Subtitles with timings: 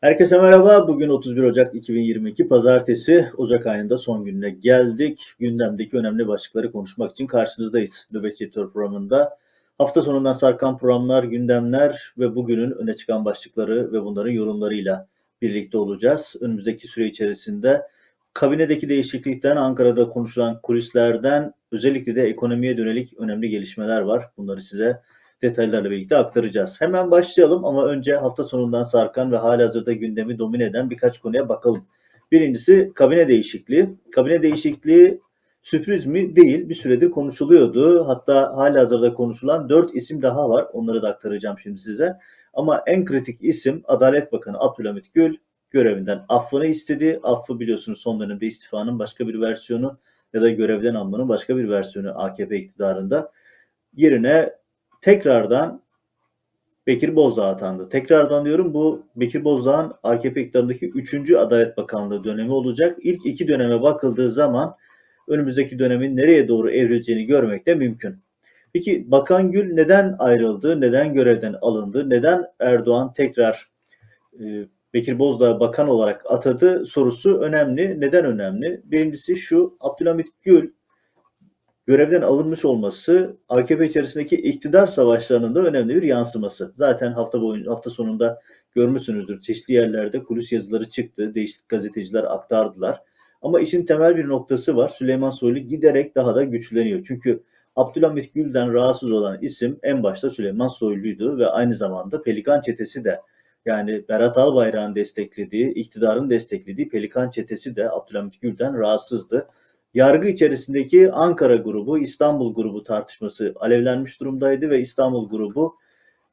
[0.00, 0.88] Herkese merhaba.
[0.88, 3.30] Bugün 31 Ocak 2022 Pazartesi.
[3.36, 5.34] Ocak ayında son gününe geldik.
[5.38, 8.06] Gündemdeki önemli başlıkları konuşmak için karşınızdayız.
[8.12, 9.38] Nöbetçi Editör programında.
[9.78, 15.08] Hafta sonundan sarkan programlar, gündemler ve bugünün öne çıkan başlıkları ve bunların yorumlarıyla
[15.42, 16.36] birlikte olacağız.
[16.40, 17.82] Önümüzdeki süre içerisinde
[18.34, 24.30] kabinedeki değişiklikten, Ankara'da konuşulan kulislerden özellikle de ekonomiye dönelik önemli gelişmeler var.
[24.36, 25.00] Bunları size
[25.42, 26.80] detaylarla birlikte aktaracağız.
[26.80, 31.86] Hemen başlayalım ama önce hafta sonundan sarkan ve halihazırda gündemi domine eden birkaç konuya bakalım.
[32.32, 33.90] Birincisi kabine değişikliği.
[34.12, 35.20] Kabine değişikliği
[35.62, 36.36] sürpriz mi?
[36.36, 36.68] Değil.
[36.68, 38.08] Bir süredir konuşuluyordu.
[38.08, 40.66] Hatta halihazırda konuşulan dört isim daha var.
[40.72, 42.16] Onları da aktaracağım şimdi size.
[42.54, 45.36] Ama en kritik isim Adalet Bakanı Abdülhamit Gül
[45.70, 47.20] görevinden affını istedi.
[47.22, 49.98] Affı biliyorsunuz son dönemde istifanın başka bir versiyonu
[50.32, 53.32] ya da görevden almanın başka bir versiyonu AKP iktidarında.
[53.96, 54.52] Yerine
[55.00, 55.82] tekrardan
[56.86, 57.88] Bekir Bozdağ atandı.
[57.88, 61.30] Tekrardan diyorum bu Bekir Bozdağ'ın AKP iktidarındaki 3.
[61.30, 62.98] Adalet Bakanlığı dönemi olacak.
[63.02, 64.76] İlk iki döneme bakıldığı zaman
[65.28, 68.16] önümüzdeki dönemin nereye doğru evrileceğini görmek de mümkün.
[68.72, 73.70] Peki Bakan Gül neden ayrıldı, neden görevden alındı, neden Erdoğan tekrar
[74.40, 74.44] e,
[74.94, 78.00] Bekir Bozdağ bakan olarak atadı sorusu önemli.
[78.00, 78.80] Neden önemli?
[78.84, 80.70] Birincisi şu, Abdülhamit Gül
[81.86, 86.72] görevden alınmış olması AKP içerisindeki iktidar savaşlarının da önemli bir yansıması.
[86.76, 88.40] Zaten hafta boyunca hafta sonunda
[88.74, 89.40] görmüşsünüzdür.
[89.40, 91.34] Çeşitli yerlerde kulis yazıları çıktı.
[91.34, 93.00] Değişik gazeteciler aktardılar.
[93.42, 94.88] Ama işin temel bir noktası var.
[94.88, 97.04] Süleyman Soylu giderek daha da güçleniyor.
[97.06, 97.42] Çünkü
[97.76, 103.20] Abdülhamit Gül'den rahatsız olan isim en başta Süleyman Soylu'ydu ve aynı zamanda Pelikan Çetesi de
[103.66, 109.48] yani Berat Albayrak'ın desteklediği, iktidarın desteklediği Pelikan Çetesi de Abdülhamit Gül'den rahatsızdı
[109.94, 115.76] yargı içerisindeki Ankara grubu, İstanbul grubu tartışması alevlenmiş durumdaydı ve İstanbul grubu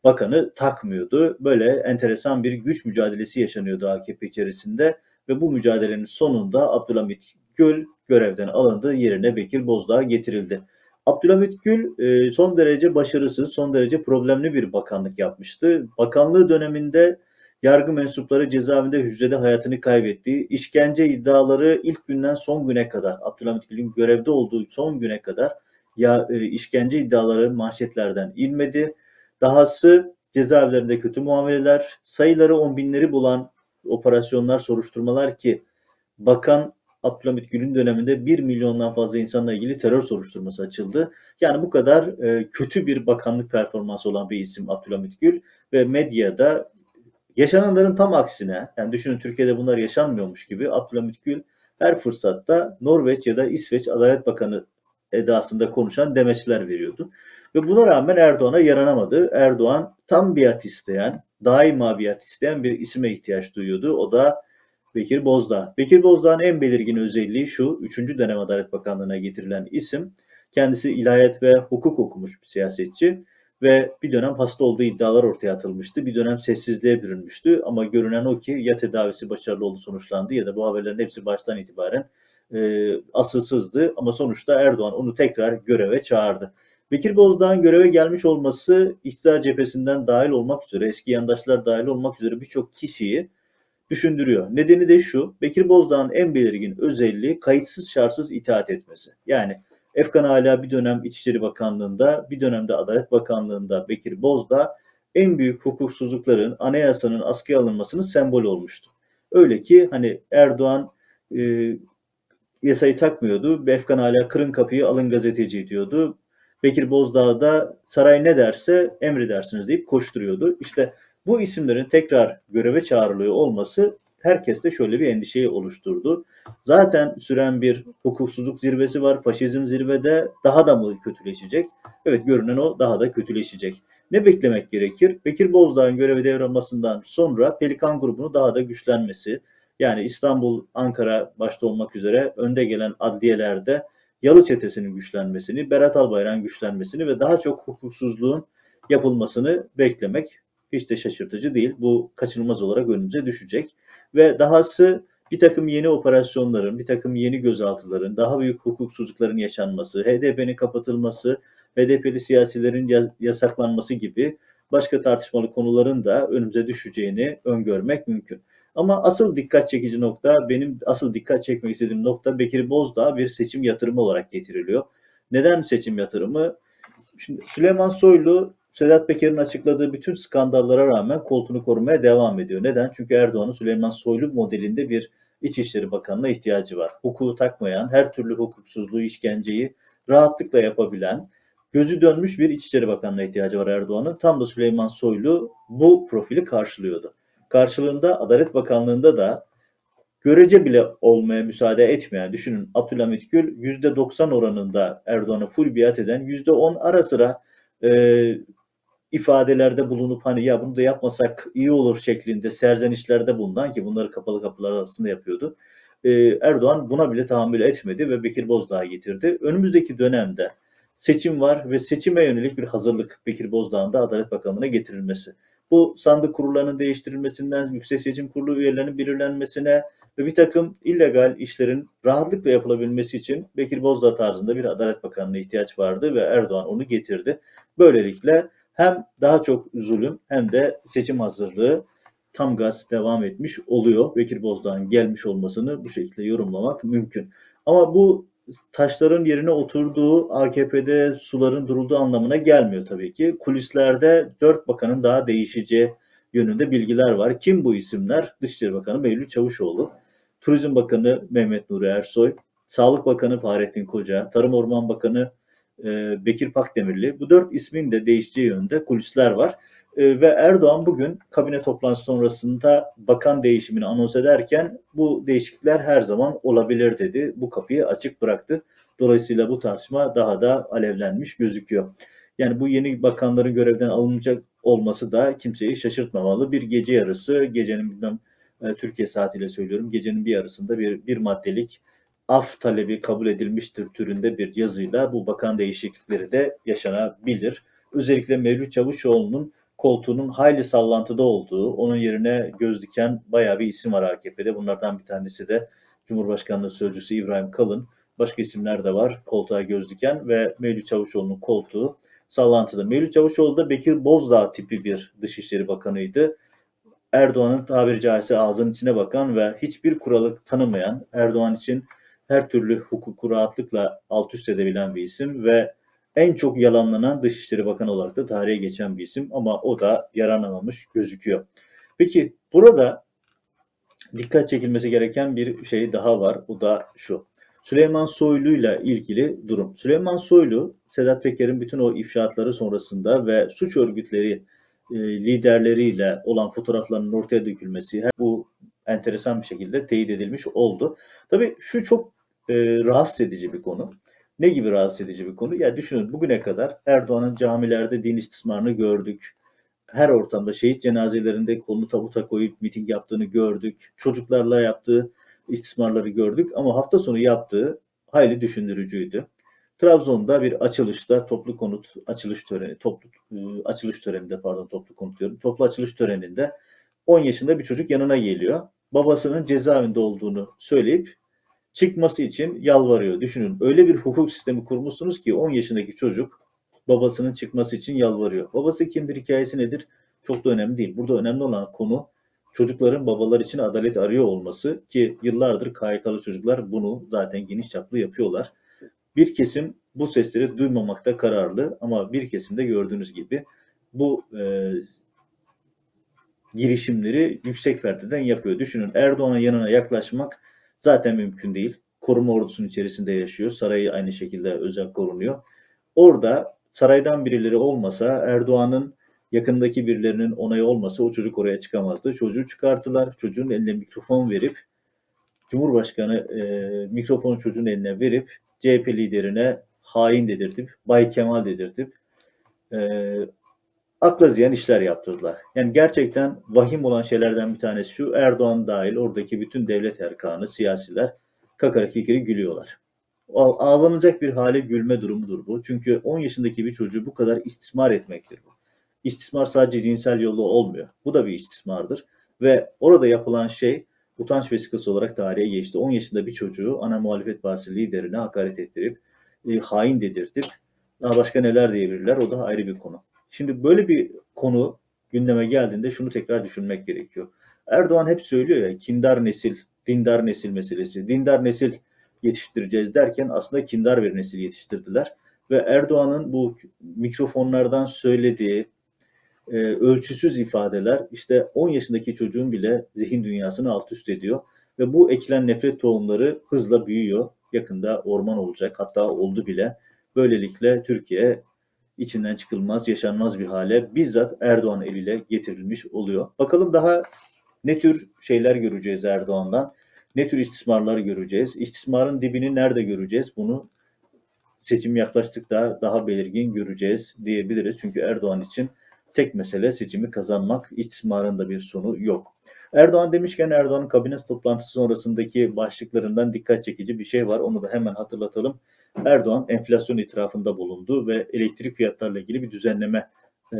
[0.03, 1.37] bakanı takmıyordu.
[1.39, 4.97] Böyle enteresan bir güç mücadelesi yaşanıyordu AKP içerisinde
[5.29, 10.61] ve bu mücadelenin sonunda Abdülhamit Gül görevden alındı, yerine Bekir Bozdağ getirildi.
[11.05, 15.89] Abdülhamit Gül e, son derece başarısız, son derece problemli bir bakanlık yapmıştı.
[15.97, 17.19] Bakanlığı döneminde
[17.63, 20.47] yargı mensupları cezaevinde hücrede hayatını kaybetti.
[20.49, 25.53] İşkence iddiaları ilk günden son güne kadar, Abdülhamit Gül'ün görevde olduğu son güne kadar
[25.97, 28.95] ya e, işkence iddiaları manşetlerden inmedi.
[29.41, 33.51] Dahası cezaevlerinde kötü muameleler, sayıları on binleri bulan
[33.85, 35.63] operasyonlar, soruşturmalar ki
[36.19, 36.73] Bakan
[37.03, 41.11] Abdülhamit Gül'ün döneminde 1 milyondan fazla insanla ilgili terör soruşturması açıldı.
[41.41, 45.41] Yani bu kadar e, kötü bir bakanlık performansı olan bir isim Abdülhamit Gül
[45.73, 46.71] ve medyada
[47.37, 51.41] Yaşananların tam aksine, yani düşünün Türkiye'de bunlar yaşanmıyormuş gibi Abdülhamit Gül
[51.79, 54.65] her fırsatta Norveç ya da İsveç Adalet Bakanı
[55.11, 57.09] edasında konuşan demeçler veriyordu.
[57.55, 59.29] Ve buna rağmen Erdoğan'a yaranamadı.
[59.33, 63.97] Erdoğan tam biat isteyen, daima biat isteyen bir isime ihtiyaç duyuyordu.
[63.97, 64.41] O da
[64.95, 65.73] Bekir Bozdağ.
[65.77, 67.97] Bekir Bozdağ'ın en belirgin özelliği şu, 3.
[67.97, 70.13] dönem Adalet Bakanlığı'na getirilen isim.
[70.51, 73.23] Kendisi ilahiyat ve hukuk okumuş bir siyasetçi
[73.61, 76.05] ve bir dönem hasta olduğu iddialar ortaya atılmıştı.
[76.05, 80.55] Bir dönem sessizliğe bürünmüştü ama görünen o ki ya tedavisi başarılı oldu sonuçlandı ya da
[80.55, 82.09] bu haberlerin hepsi baştan itibaren
[82.53, 86.53] e, asılsızdı ama sonuçta Erdoğan onu tekrar göreve çağırdı.
[86.91, 92.41] Bekir Bozdağ'ın göreve gelmiş olması iktidar cephesinden dahil olmak üzere, eski yandaşlar dahil olmak üzere
[92.41, 93.29] birçok kişiyi
[93.89, 94.47] düşündürüyor.
[94.51, 99.11] Nedeni de şu, Bekir Bozdağ'ın en belirgin özelliği kayıtsız şartsız itaat etmesi.
[99.25, 99.55] Yani
[99.97, 104.75] Efkan hala bir dönem İçişleri Bakanlığı'nda, bir dönemde Adalet Bakanlığı'nda Bekir Bozdağ
[105.15, 108.91] en büyük hukuksuzlukların anayasanın askıya alınmasının sembol olmuştu.
[109.31, 110.91] Öyle ki hani Erdoğan
[111.37, 111.73] e,
[112.63, 113.69] yasayı takmıyordu.
[113.69, 116.17] Efkan hala kırın kapıyı alın gazeteci diyordu.
[116.63, 120.57] Bekir Bozdağ da saray ne derse emredersiniz deyip koşturuyordu.
[120.59, 120.93] İşte
[121.25, 126.25] bu isimlerin tekrar göreve çağrılıyor olması herkeste şöyle bir endişeyi oluşturdu.
[126.63, 129.23] Zaten süren bir hukuksuzluk zirvesi var.
[129.23, 131.69] Faşizm zirvede daha da mı kötüleşecek?
[132.05, 133.81] Evet görünen o daha da kötüleşecek.
[134.11, 135.17] Ne beklemek gerekir?
[135.25, 139.41] Bekir Bozdağ'ın görevi devralmasından sonra Pelikan grubunu daha da güçlenmesi,
[139.79, 143.83] yani İstanbul, Ankara başta olmak üzere önde gelen adliyelerde
[144.21, 148.45] Yalı çetesinin güçlenmesini, Berat Albayrak'ın güçlenmesini ve daha çok hukuksuzluğun
[148.89, 150.39] yapılmasını beklemek
[150.73, 151.75] hiç de şaşırtıcı değil.
[151.77, 153.75] Bu kaçınılmaz olarak önümüze düşecek
[154.17, 160.55] ve dahası bir takım yeni operasyonların, bir takım yeni gözaltıların, daha büyük hukuksuzlukların yaşanması, HDP'nin
[160.55, 161.41] kapatılması,
[161.77, 164.37] HDP'li siyasilerin yasaklanması gibi
[164.71, 168.41] başka tartışmalı konuların da önümüze düşeceğini öngörmek mümkün.
[168.75, 173.63] Ama asıl dikkat çekici nokta, benim asıl dikkat çekmek istediğim nokta Bekir Bozdağ bir seçim
[173.63, 174.83] yatırımı olarak getiriliyor.
[175.31, 176.55] Neden seçim yatırımı?
[177.17, 182.63] Şimdi Süleyman Soylu Sedat Peker'in açıkladığı bütün skandallara rağmen koltuğunu korumaya devam ediyor.
[182.63, 182.91] Neden?
[182.95, 186.91] Çünkü Erdoğan'ın Süleyman Soylu modelinde bir İçişleri Bakanı'na ihtiyacı var.
[187.01, 189.75] Hukuku takmayan, her türlü hukuksuzluğu, işkenceyi
[190.09, 191.29] rahatlıkla yapabilen,
[191.71, 194.17] gözü dönmüş bir İçişleri Bakanı'na ihtiyacı var Erdoğan'ın.
[194.17, 197.13] Tam da Süleyman Soylu bu profili karşılıyordu.
[197.49, 199.45] Karşılığında Adalet Bakanlığı'nda da
[200.21, 206.79] görece bile olmaya müsaade etmeyen, düşünün Abdülhamit Gül %90 oranında Erdoğan'a full biat eden, %10
[206.79, 207.41] ara sıra
[207.83, 207.89] e,
[209.11, 214.41] ifadelerde bulunup hani ya bunu da yapmasak iyi olur şeklinde serzenişlerde bulunan ki bunları kapalı
[214.41, 215.55] kapılar arasında yapıyordu.
[216.03, 216.11] Ee,
[216.41, 219.37] Erdoğan buna bile tahammül etmedi ve Bekir Bozdağ getirdi.
[219.41, 220.51] Önümüzdeki dönemde
[220.95, 225.35] seçim var ve seçime yönelik bir hazırlık Bekir Bozdağ'ın da Adalet Bakanlığı'na getirilmesi.
[225.71, 229.83] Bu sandık kurullarının değiştirilmesinden Yüksek Seçim Kurulu üyelerinin belirlenmesine
[230.17, 235.79] ve bir takım illegal işlerin rahatlıkla yapılabilmesi için Bekir Bozdağ tarzında bir Adalet Bakanlığı'na ihtiyaç
[235.79, 237.39] vardı ve Erdoğan onu getirdi.
[237.77, 238.47] Böylelikle
[238.77, 241.85] hem daha çok zulüm hem de seçim hazırlığı
[242.33, 244.15] tam gaz devam etmiş oluyor.
[244.15, 247.29] Bekir Bozdağ'ın gelmiş olmasını bu şekilde yorumlamak mümkün.
[247.65, 248.25] Ama bu
[248.71, 253.37] taşların yerine oturduğu AKP'de suların durulduğu anlamına gelmiyor tabii ki.
[253.39, 255.93] Kulislerde dört bakanın daha değişeceği
[256.33, 257.39] yönünde bilgiler var.
[257.39, 258.33] Kim bu isimler?
[258.41, 259.91] Dışişleri Bakanı Mevlüt Çavuşoğlu,
[260.41, 262.35] Turizm Bakanı Mehmet Nuri Ersoy,
[262.67, 265.31] Sağlık Bakanı Fahrettin Koca, Tarım Orman Bakanı
[265.83, 265.85] e,
[266.25, 267.19] Bekir Pakdemirli.
[267.19, 269.55] Bu dört ismin de değişeceği yönde kulisler var.
[269.97, 276.39] E, ve Erdoğan bugün kabine toplantısı sonrasında bakan değişimini anons ederken bu değişiklikler her zaman
[276.43, 277.33] olabilir dedi.
[277.35, 278.63] Bu kapıyı açık bıraktı.
[278.99, 281.93] Dolayısıyla bu tartışma daha da alevlenmiş gözüküyor.
[282.37, 286.51] Yani bu yeni bakanların görevden alınacak olması da kimseyi şaşırtmamalı.
[286.51, 288.19] Bir gece yarısı, gecenin bilmem
[288.61, 291.81] e, Türkiye saatiyle söylüyorum, gecenin bir yarısında bir, bir maddelik
[292.27, 297.63] af talebi kabul edilmiştir türünde bir yazıyla bu bakan değişiklikleri de yaşanabilir.
[297.93, 304.03] Özellikle Mevlüt Çavuşoğlu'nun koltuğunun hayli sallantıda olduğu, onun yerine göz diken bayağı bir isim var
[304.03, 304.55] AKP'de.
[304.55, 305.69] Bunlardan bir tanesi de
[306.05, 307.87] Cumhurbaşkanlığı Sözcüsü İbrahim Kalın.
[308.19, 311.97] Başka isimler de var koltuğa göz diken ve Mevlüt Çavuşoğlu'nun koltuğu
[312.29, 312.83] sallantıda.
[312.83, 316.37] Mevlüt Çavuşoğlu da Bekir Bozdağ tipi bir Dışişleri Bakanıydı.
[317.13, 321.83] Erdoğan'ın tabiri caizse ağzının içine bakan ve hiçbir kuralı tanımayan, Erdoğan için
[322.27, 325.73] her türlü hukuku rahatlıkla alt üst edebilen bir isim ve
[326.15, 330.85] en çok yalanlanan Dışişleri Bakanı olarak da tarihe geçen bir isim ama o da yaranamamış
[330.93, 331.45] gözüküyor.
[331.97, 333.03] Peki burada
[334.17, 336.39] dikkat çekilmesi gereken bir şey daha var.
[336.47, 337.27] O da şu.
[337.63, 339.77] Süleyman Soylu ile ilgili durum.
[339.77, 344.43] Süleyman Soylu, Sedat Peker'in bütün o ifşaatları sonrasında ve suç örgütleri
[344.93, 348.47] e, liderleriyle olan fotoğraflarının ortaya dökülmesi bu
[348.85, 350.97] enteresan bir şekilde teyit edilmiş oldu.
[351.29, 352.16] Tabii şu çok
[352.49, 353.93] e, rahatsız edici bir konu.
[354.39, 355.55] Ne gibi rahatsız edici bir konu?
[355.55, 359.35] Ya düşünün bugüne kadar Erdoğan'ın camilerde din istismarını gördük.
[359.87, 363.93] Her ortamda şehit cenazelerinde kolunu tabuta koyup miting yaptığını gördük.
[363.97, 365.11] Çocuklarla yaptığı
[365.49, 367.79] istismarları gördük ama hafta sonu yaptığı
[368.11, 369.27] hayli düşündürücüydü.
[369.79, 375.37] Trabzon'da bir açılışta toplu konut açılış töreni, toplu e, açılış töreninde pardon toplu konut diyorum.
[375.39, 376.51] Toplu açılış töreninde
[377.07, 378.67] 10 yaşında bir çocuk yanına geliyor.
[378.91, 381.15] Babasının cezaevinde olduğunu söyleyip
[381.77, 383.21] çıkması için yalvarıyor.
[383.21, 386.41] Düşünün öyle bir hukuk sistemi kurmuşsunuz ki 10 yaşındaki çocuk
[386.87, 388.53] babasının çıkması için yalvarıyor.
[388.53, 389.87] Babası kimdir, hikayesi nedir?
[390.23, 390.97] Çok da önemli değil.
[390.97, 392.07] Burada önemli olan konu
[392.53, 398.53] çocukların babalar için adalet arıyor olması ki yıllardır KYK'lı çocuklar bunu zaten geniş çaplı yapıyorlar.
[399.15, 403.45] Bir kesim bu sesleri duymamakta kararlı ama bir kesim de gördüğünüz gibi
[403.93, 404.71] bu e,
[406.53, 408.59] girişimleri yüksek perdeden yapıyor.
[408.59, 410.39] Düşünün Erdoğan'ın yanına yaklaşmak
[410.79, 411.77] zaten mümkün değil.
[412.01, 413.51] Koruma ordusunun içerisinde yaşıyor.
[413.51, 415.41] Sarayı aynı şekilde özel korunuyor.
[415.95, 418.93] Orada saraydan birileri olmasa Erdoğan'ın
[419.31, 422.13] yakındaki birilerinin onayı olmasa o çocuk oraya çıkamazdı.
[422.13, 423.17] Çocuğu çıkarttılar.
[423.17, 424.57] Çocuğun eline mikrofon verip
[425.49, 426.41] Cumhurbaşkanı e,
[426.93, 431.93] mikrofonu çocuğun eline verip CHP liderine hain dedirtip, Bay Kemal dedirtip
[432.73, 432.79] e,
[434.01, 435.37] akla ziyan işler yaptırdılar.
[435.55, 441.13] Yani gerçekten vahim olan şeylerden bir tanesi şu Erdoğan dahil oradaki bütün devlet erkanı, siyasiler
[441.57, 442.79] kakara kikiri gülüyorlar.
[443.33, 445.61] Ağlanacak bir hale gülme durumudur bu.
[445.63, 448.49] Çünkü 10 yaşındaki bir çocuğu bu kadar istismar etmektir bu.
[449.03, 450.87] İstismar sadece cinsel yolla olmuyor.
[451.05, 452.05] Bu da bir istismardır.
[452.41, 453.85] Ve orada yapılan şey
[454.17, 455.77] utanç vesikası olarak tarihe geçti.
[455.77, 459.01] 10 yaşında bir çocuğu ana muhalefet partisi liderine hakaret ettirip,
[459.49, 460.45] e, hain dedirtip,
[461.01, 463.03] daha başka neler diyebilirler o da ayrı bir konu.
[463.31, 464.79] Şimdi böyle bir konu
[465.11, 467.27] gündeme geldiğinde şunu tekrar düşünmek gerekiyor.
[467.67, 469.55] Erdoğan hep söylüyor ya kindar nesil,
[469.87, 471.07] dindar nesil meselesi.
[471.07, 471.73] Dindar nesil
[472.23, 475.13] yetiştireceğiz derken aslında kindar bir nesil yetiştirdiler.
[475.51, 476.57] ve Erdoğan'ın bu
[476.95, 478.67] mikrofonlardan söylediği
[479.51, 484.41] e, ölçüsüz ifadeler işte 10 yaşındaki çocuğun bile zihin dünyasını alt üst ediyor
[484.79, 487.29] ve bu ekilen nefret tohumları hızla büyüyor.
[487.53, 489.77] Yakında orman olacak hatta oldu bile.
[490.15, 491.43] Böylelikle Türkiye
[491.97, 496.31] içinden çıkılmaz, yaşanmaz bir hale bizzat Erdoğan eliyle getirilmiş oluyor.
[496.39, 497.03] Bakalım daha
[497.63, 499.73] ne tür şeyler göreceğiz Erdoğan'dan?
[500.15, 501.55] Ne tür istismarlar göreceğiz?
[501.55, 503.33] İstismarın dibini nerede göreceğiz?
[503.37, 503.69] Bunu
[504.59, 507.77] seçim yaklaştıkça daha belirgin göreceğiz diyebiliriz.
[507.81, 508.69] Çünkü Erdoğan için
[509.13, 510.69] tek mesele seçimi kazanmak.
[510.71, 512.33] İstismarın da bir sonu yok.
[512.73, 517.39] Erdoğan demişken Erdoğan'ın kabine toplantısı sonrasındaki başlıklarından dikkat çekici bir şey var.
[517.39, 518.59] Onu da hemen hatırlatalım.
[519.05, 523.09] Erdoğan enflasyon itirafında bulundu ve elektrik fiyatlarıyla ilgili bir düzenleme
[523.53, 523.57] e,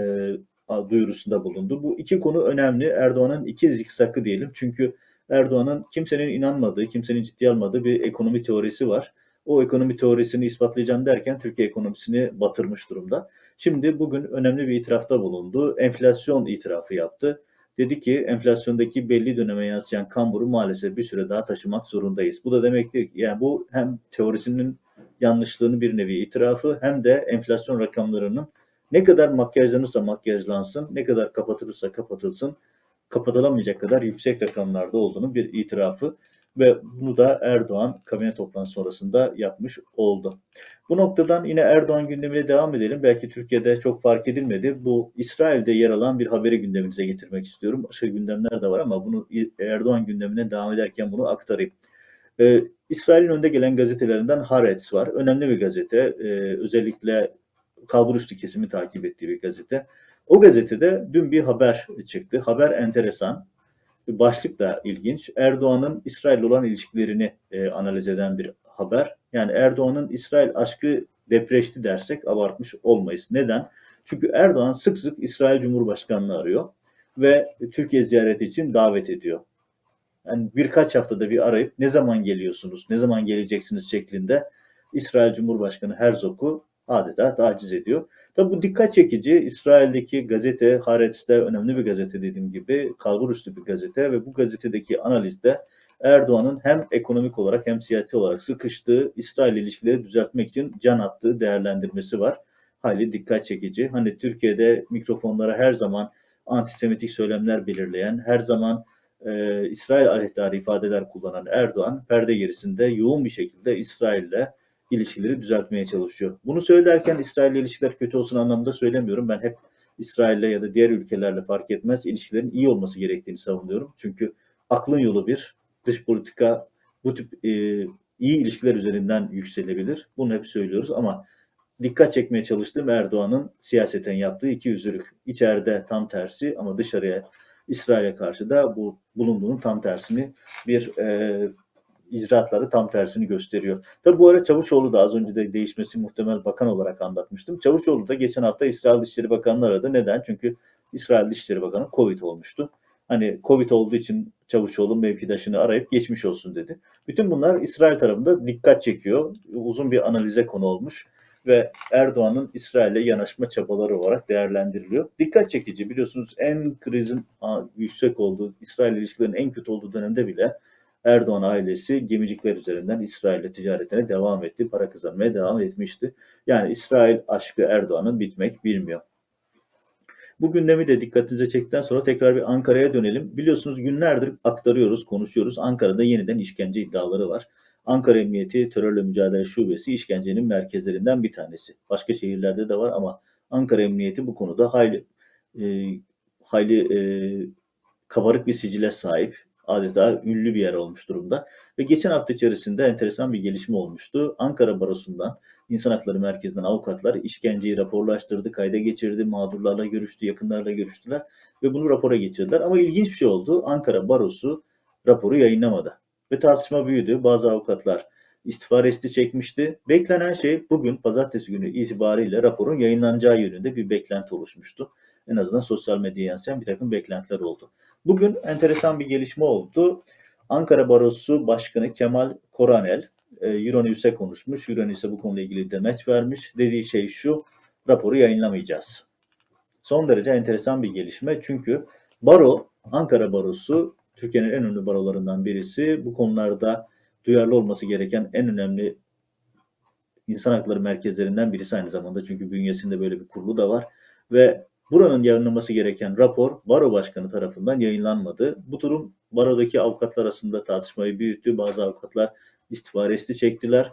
[0.90, 1.84] duyurusunda bulundu.
[1.84, 2.86] Bu iki konu önemli.
[2.86, 4.52] Erdoğan'ın iki zikzakı diyelim.
[4.54, 4.96] Çünkü
[5.30, 9.14] Erdoğan'ın kimsenin inanmadığı, kimsenin ciddiye almadığı bir ekonomi teorisi var.
[9.46, 13.30] O ekonomi teorisini ispatlayacağım derken Türkiye ekonomisini batırmış durumda.
[13.58, 15.80] Şimdi bugün önemli bir itirafta bulundu.
[15.80, 17.42] Enflasyon itirafı yaptı.
[17.78, 22.42] Dedi ki enflasyondaki belli döneme yansıyan kamburu maalesef bir süre daha taşımak zorundayız.
[22.46, 24.78] Bu da demektir ki yani bu hem teorisinin
[25.22, 28.48] yanlışlığını bir nevi itirafı hem de enflasyon rakamlarının
[28.92, 32.56] ne kadar makyajlanırsa makyajlansın, ne kadar kapatılırsa kapatılsın,
[33.10, 36.18] kapatılamayacak kadar yüksek rakamlarda olduğunu bir itirafı
[36.58, 40.40] ve bunu da Erdoğan kabine toplantısı sonrasında yapmış oldu.
[40.90, 43.04] Bu noktadan yine Erdoğan gündemine devam edelim.
[43.04, 44.78] Belki Türkiye'de çok fark edilmedi.
[44.86, 47.84] Bu İsrail'de yer alan bir haberi gündeminize getirmek istiyorum.
[47.90, 49.28] Başka gündemler de var ama bunu
[49.60, 51.72] Erdoğan gündemine devam ederken bunu aktarayım.
[52.40, 55.08] Ee, İsrail'in önde gelen gazetelerinden Haaretz var.
[55.08, 55.98] Önemli bir gazete.
[55.98, 57.32] Ee, özellikle
[57.88, 59.86] kalburüstü kesimi takip ettiği bir gazete.
[60.28, 62.40] O gazetede dün bir haber çıktı.
[62.40, 63.46] Haber enteresan.
[64.08, 65.30] Başlık da ilginç.
[65.36, 69.16] Erdoğan'ın İsrail olan ilişkilerini e, analiz eden bir haber.
[69.34, 73.28] Yani Erdoğan'ın İsrail aşkı depreşti dersek abartmış olmayız.
[73.32, 73.70] Neden?
[74.06, 76.70] Çünkü Erdoğan sık sık İsrail Cumhurbaşkanı'nı arıyor
[77.18, 79.40] ve Türkiye ziyareti için davet ediyor.
[80.28, 84.44] Yani birkaç haftada bir arayıp ne zaman geliyorsunuz, ne zaman geleceksiniz şeklinde
[84.94, 88.08] İsrail Cumhurbaşkanı Herzog'u adeta taciz ediyor.
[88.36, 89.40] Tabi bu dikkat çekici.
[89.40, 95.02] İsrail'deki gazete Haaretz'te önemli bir gazete dediğim gibi kalbur üstü bir gazete ve bu gazetedeki
[95.02, 95.62] analizde
[96.00, 102.20] Erdoğan'ın hem ekonomik olarak hem siyasi olarak sıkıştığı İsrail ilişkileri düzeltmek için can attığı değerlendirmesi
[102.20, 102.38] var.
[102.82, 103.88] Hali dikkat çekici.
[103.88, 106.12] Hani Türkiye'de mikrofonlara her zaman
[106.46, 108.86] antisemitik söylemler belirleyen, her zaman
[109.26, 114.48] e, İsrail aleyhtarı ifadeler kullanan Erdoğan perde gerisinde yoğun bir şekilde İsrail'le
[114.92, 116.40] ilişkileri düzeltmeye çalışıyor.
[116.46, 119.30] Bunu söylerken İsrail ile ilişkiler kötü olsun anlamında söylemiyorum.
[119.30, 119.58] Ben hep
[119.98, 123.94] İsrail'le ya da diğer ülkelerle fark etmez ilişkilerin iyi olması gerektiğini savunuyorum.
[123.98, 124.34] Çünkü
[124.70, 125.56] aklın yolu bir,
[125.86, 126.68] dış politika
[127.04, 127.50] bu tip e,
[128.20, 130.10] iyi ilişkiler üzerinden yükselebilir.
[130.18, 131.26] Bunu hep söylüyoruz ama
[131.84, 135.16] dikkat çekmeye çalıştığım Erdoğan'ın siyaseten yaptığı iki yüzlülük.
[135.26, 137.24] İçeride tam tersi ama dışarıya
[137.68, 140.34] İsrail'e karşı da bu bulunduğunun tam tersini
[140.68, 141.50] bir e,
[142.12, 143.86] icraatları tam tersini gösteriyor.
[144.04, 147.60] Tabi bu ara Çavuşoğlu da az önce de değişmesi muhtemel bakan olarak anlatmıştım.
[147.60, 149.94] Çavuşoğlu da geçen hafta İsrail Dışişleri Bakanı'nı aradı.
[149.94, 150.24] Neden?
[150.26, 150.56] Çünkü
[150.94, 152.70] İsrail Dışişleri Bakanı Covid olmuştu.
[153.08, 156.80] Hani Covid olduğu için Çavuşoğlu mevkidaşını arayıp geçmiş olsun dedi.
[157.08, 159.36] Bütün bunlar İsrail tarafında dikkat çekiyor.
[159.54, 161.08] Uzun bir analize konu olmuş
[161.48, 165.10] ve Erdoğan'ın İsrail'e yanaşma çabaları olarak değerlendiriliyor.
[165.20, 167.26] Dikkat çekici biliyorsunuz en krizin
[167.78, 170.54] yüksek olduğu, İsrail ilişkilerinin en kötü olduğu dönemde bile
[171.04, 174.70] Erdoğan ailesi gemicikler üzerinden İsrail'le ticaretine devam etti.
[174.70, 176.14] Para kazanmaya devam etmişti.
[176.48, 179.02] Yani İsrail aşkı Erdoğan'ın bitmek bilmiyor.
[180.40, 183.38] Bu gündemi de dikkatinize çektikten sonra tekrar bir Ankara'ya dönelim.
[183.38, 185.60] Biliyorsunuz günlerdir aktarıyoruz, konuşuyoruz.
[185.60, 187.48] Ankara'da yeniden işkence iddiaları var.
[187.88, 191.74] Ankara Emniyeti Terörle Mücadele Şubesi işkencenin merkezlerinden bir tanesi.
[191.90, 195.06] Başka şehirlerde de var ama Ankara Emniyeti bu konuda hayli
[195.62, 195.66] e,
[196.44, 197.00] hayli e,
[198.08, 201.48] kabarık bir sicile sahip adeta ünlü bir yer olmuş durumda.
[201.80, 204.36] Ve geçen hafta içerisinde enteresan bir gelişme olmuştu.
[204.40, 205.40] Ankara Barosu'ndan,
[205.70, 211.22] İnsan Hakları Merkezi'nden avukatlar işkenceyi raporlaştırdı, kayda geçirdi, mağdurlarla görüştü, yakınlarla görüştüler
[211.64, 212.62] ve bunu rapora geçirdiler.
[212.62, 213.64] Ama ilginç bir şey oldu.
[213.66, 214.64] Ankara Barosu
[215.08, 216.00] raporu yayınlamadı.
[216.32, 217.24] Ve tartışma büyüdü.
[217.24, 218.08] Bazı avukatlar
[218.46, 219.80] istifa resti çekmişti.
[219.90, 224.92] Beklenen şey bugün pazartesi günü itibariyle raporun yayınlanacağı yönünde bir beklenti oluşmuştu.
[225.28, 227.72] En azından sosyal medyaya yansıyan bir takım beklentiler oldu.
[228.06, 230.04] Bugün enteresan bir gelişme oldu.
[230.50, 233.10] Ankara Barosu Başkanı Kemal Koranel
[233.42, 234.70] e, Euronews'e konuşmuş.
[234.70, 236.54] Euronews'e bu konuyla ilgili demeç vermiş.
[236.58, 237.46] Dediği şey şu,
[237.90, 239.06] raporu yayınlamayacağız.
[239.84, 241.40] Son derece enteresan bir gelişme.
[241.42, 241.86] Çünkü
[242.22, 246.06] baro, Ankara Barosu Türkiye'nin en önemli barolarından birisi.
[246.06, 246.88] Bu konularda
[247.26, 248.98] duyarlı olması gereken en önemli
[250.28, 252.24] insan hakları merkezlerinden birisi aynı zamanda.
[252.24, 253.86] Çünkü bünyesinde böyle bir kurulu da var.
[254.32, 258.56] Ve buranın yayınlaması gereken rapor baro başkanı tarafından yayınlanmadı.
[258.68, 261.58] Bu durum barodaki avukatlar arasında tartışmayı büyüttü.
[261.58, 262.34] Bazı avukatlar
[262.70, 263.92] istifa resti çektiler.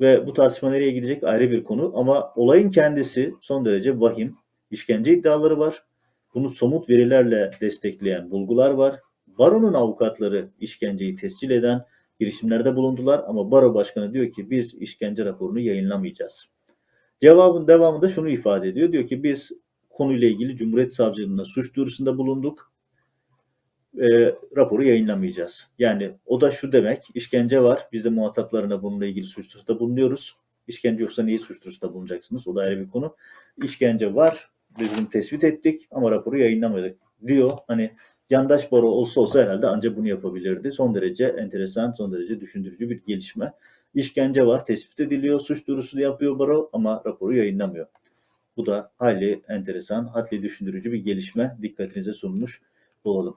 [0.00, 1.92] Ve bu tartışma nereye gidecek ayrı bir konu.
[1.94, 4.36] Ama olayın kendisi son derece vahim.
[4.70, 5.84] İşkence iddiaları var.
[6.34, 9.00] Bunu somut verilerle destekleyen bulgular var.
[9.38, 11.84] Baronun avukatları işkenceyi tescil eden
[12.20, 16.48] girişimlerde bulundular ama baro başkanı diyor ki biz işkence raporunu yayınlamayacağız.
[17.20, 18.92] Cevabın devamında şunu ifade ediyor.
[18.92, 19.52] Diyor ki biz
[19.90, 22.72] konuyla ilgili Cumhuriyet Savcılığına suç duyurusunda bulunduk.
[23.98, 25.66] E, raporu yayınlamayacağız.
[25.78, 27.88] Yani o da şu demek, işkence var.
[27.92, 30.36] Biz de muhataplarına bununla ilgili suç duyurusunda bulunuyoruz.
[30.68, 32.48] İşkence yoksa niye suç duyurusunda bulunacaksınız?
[32.48, 33.16] O da ayrı bir konu.
[33.62, 34.50] İşkence var.
[34.78, 37.50] Biz bunu tespit ettik ama raporu yayınlamadık diyor.
[37.66, 37.90] Hani
[38.30, 40.72] yandaş baro olsa olsa herhalde ancak bunu yapabilirdi.
[40.72, 43.52] Son derece enteresan, son derece düşündürücü bir gelişme.
[43.94, 47.86] İşkence var, tespit ediliyor, suç duyurusu yapıyor baro ama raporu yayınlamıyor.
[48.56, 51.56] Bu da hayli enteresan, hayli düşündürücü bir gelişme.
[51.62, 52.62] Dikkatinize sunmuş
[53.04, 53.36] olalım.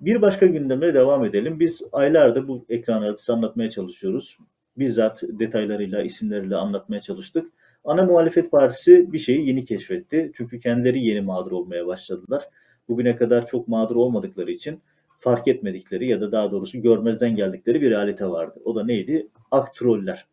[0.00, 1.60] Bir başka gündemle devam edelim.
[1.60, 4.38] Biz aylardır bu ekranlarda anlatmaya çalışıyoruz.
[4.76, 7.52] Bizzat detaylarıyla, isimleriyle anlatmaya çalıştık.
[7.84, 10.30] Ana muhalefet partisi bir şeyi yeni keşfetti.
[10.34, 12.48] Çünkü kendileri yeni mağdur olmaya başladılar.
[12.90, 14.80] Bugüne kadar çok mağdur olmadıkları için
[15.18, 18.60] fark etmedikleri ya da daha doğrusu görmezden geldikleri bir realite vardı.
[18.64, 19.28] O da neydi?
[19.50, 20.26] Aktroller.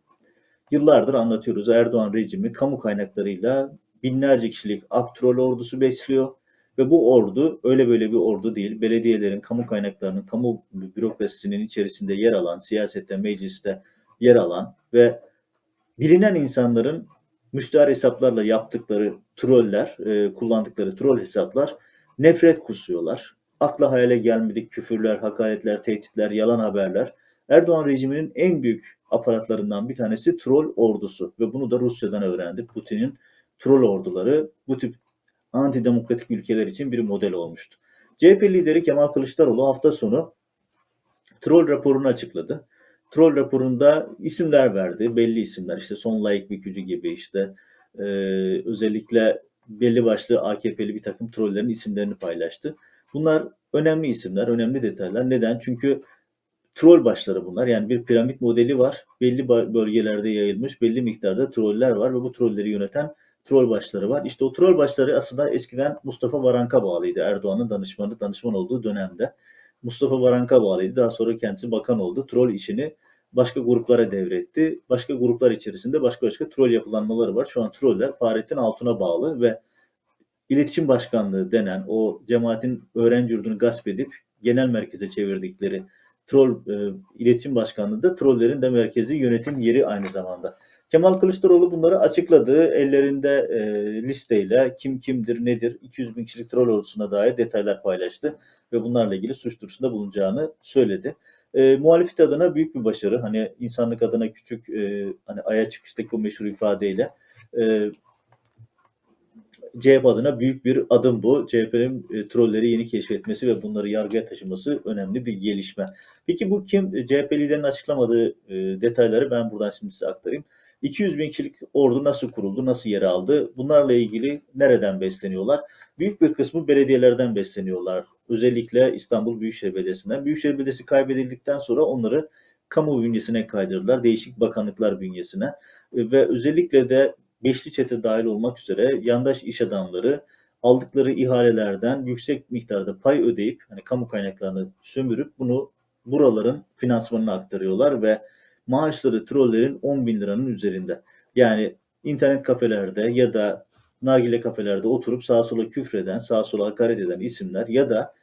[0.72, 1.70] Yıllardır anlatıyoruz.
[1.70, 6.34] Erdoğan rejimi kamu kaynaklarıyla binlerce kişilik aktrol ordusu besliyor.
[6.78, 8.82] Ve bu ordu öyle böyle bir ordu değil.
[8.82, 13.84] Belediyelerin, kamu kaynaklarının, kamu bürokrasisinin içerisinde yer alan, siyasette, mecliste
[14.20, 15.20] yer alan ve
[16.00, 17.08] bilinen insanların
[17.54, 21.76] müstahar hesaplarla yaptıkları troller, e, kullandıkları troll hesaplar
[22.20, 23.36] nefret kusuyorlar.
[23.60, 27.14] Akla hayale gelmedik küfürler, hakaretler, tehditler, yalan haberler.
[27.50, 32.70] Erdoğan rejiminin en büyük aparatlarından bir tanesi troll ordusu ve bunu da Rusya'dan öğrendik.
[32.70, 33.18] Putin'in
[33.60, 34.96] troll orduları bu tip
[35.54, 37.78] antidemokratik ülkeler için bir model olmuştu.
[38.18, 40.34] CHP lideri Kemal Kılıçdaroğlu hafta sonu
[41.42, 42.68] troll raporunu açıkladı.
[43.12, 47.54] Troll raporunda isimler verdi, belli isimler işte son layık bir gücü gibi işte
[48.00, 48.04] e,
[48.66, 52.76] özellikle belli başlı AKP'li bir takım trollerin isimlerini paylaştı.
[53.14, 55.30] Bunlar önemli isimler, önemli detaylar.
[55.30, 55.60] Neden?
[55.60, 56.02] Çünkü
[56.76, 57.68] troll başları bunlar.
[57.68, 59.06] Yani bir piramit modeli var.
[59.22, 63.14] Belli bölgelerde yayılmış, belli miktarda troller var ve bu trolleri yöneten
[63.46, 64.26] troll başları var.
[64.26, 67.20] İşte o troll başları aslında eskiden Mustafa Varank'a bağlıydı.
[67.20, 69.34] Erdoğan'ın danışmanı, danışman olduğu dönemde.
[69.84, 70.96] Mustafa Varank'a bağlıydı.
[70.96, 72.26] Daha sonra kendisi bakan oldu.
[72.28, 72.96] Troll işini
[73.34, 74.82] başka gruplara devretti.
[74.90, 77.46] Başka gruplar içerisinde başka başka troll yapılanmaları var.
[77.46, 79.62] Şu an troller Fahrettin Altun'a bağlı ve
[80.50, 85.84] iletişim başkanlığı denen o cemaatin öğrenci yurdunu gasp edip genel merkeze çevirdikleri
[86.28, 90.58] troll e, iletişim başkanlığı da trollerin de merkezi yönetim yeri aynı zamanda.
[90.90, 92.68] Kemal Kılıçdaroğlu bunları açıkladı.
[92.68, 93.60] Ellerinde e,
[94.04, 98.36] listeyle kim kimdir nedir 200 bin kişilik troll ordusuna dair detaylar paylaştı
[98.74, 101.16] ve bunlarla ilgili suç duyurusunda bulunacağını söyledi.
[101.54, 103.20] E, muhalefet adına büyük bir başarı.
[103.20, 107.14] Hani insanlık adına küçük e, hani aya çıkıştaki o meşhur ifadeyle
[107.60, 107.92] e,
[109.80, 111.48] CHP adına büyük bir adım bu.
[111.48, 115.86] CHP'nin e, trolleri yeni keşfetmesi ve bunları yargıya taşıması önemli bir gelişme.
[116.28, 117.06] Peki bu kim?
[117.06, 120.44] CHP liderinin açıklamadığı e, detayları ben buradan şimdi size aktarayım.
[120.82, 123.52] 200 bin kişilik ordu nasıl kuruldu, nasıl yer aldı?
[123.58, 125.62] Bunlarla ilgili nereden besleniyorlar?
[126.00, 128.06] Büyük bir kısmı belediyelerden besleniyorlar.
[128.30, 130.26] Özellikle İstanbul Büyükşehir Belediyesi'nden.
[130.26, 132.30] Büyükşehir Belediyesi kaybedildikten sonra onları
[132.70, 134.04] kamu bünyesine kaydırdılar.
[134.04, 135.46] Değişik bakanlıklar bünyesine.
[135.46, 140.24] E, ve özellikle de beşli çete dahil olmak üzere yandaş iş adamları
[140.64, 145.72] aldıkları ihalelerden yüksek miktarda pay ödeyip hani kamu kaynaklarını sömürüp bunu
[146.06, 148.22] buraların finansmanına aktarıyorlar ve
[148.68, 151.02] maaşları trollerin 10 bin liranın üzerinde.
[151.36, 153.66] Yani internet kafelerde ya da
[154.02, 158.14] nargile kafelerde oturup sağa sola küfreden, sağa sola hakaret eden isimler ya da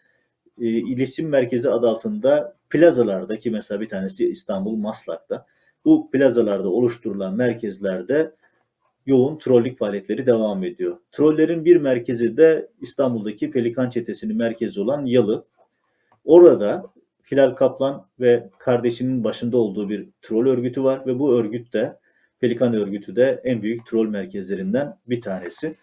[0.61, 5.47] e, iletişim merkezi adı altında plazalarda ki mesela bir tanesi İstanbul Maslak'ta
[5.85, 8.35] bu plazalarda oluşturulan merkezlerde
[9.07, 10.99] yoğun trollik faaliyetleri devam ediyor.
[11.13, 15.45] Trollerin bir merkezi de İstanbul'daki Pelikan Çetesi'nin merkezi olan Yalı.
[16.25, 16.85] Orada
[17.33, 21.99] Hilal Kaplan ve kardeşinin başında olduğu bir troll örgütü var ve bu örgüt de
[22.41, 25.75] Pelikan örgütü de en büyük troll merkezlerinden bir tanesi.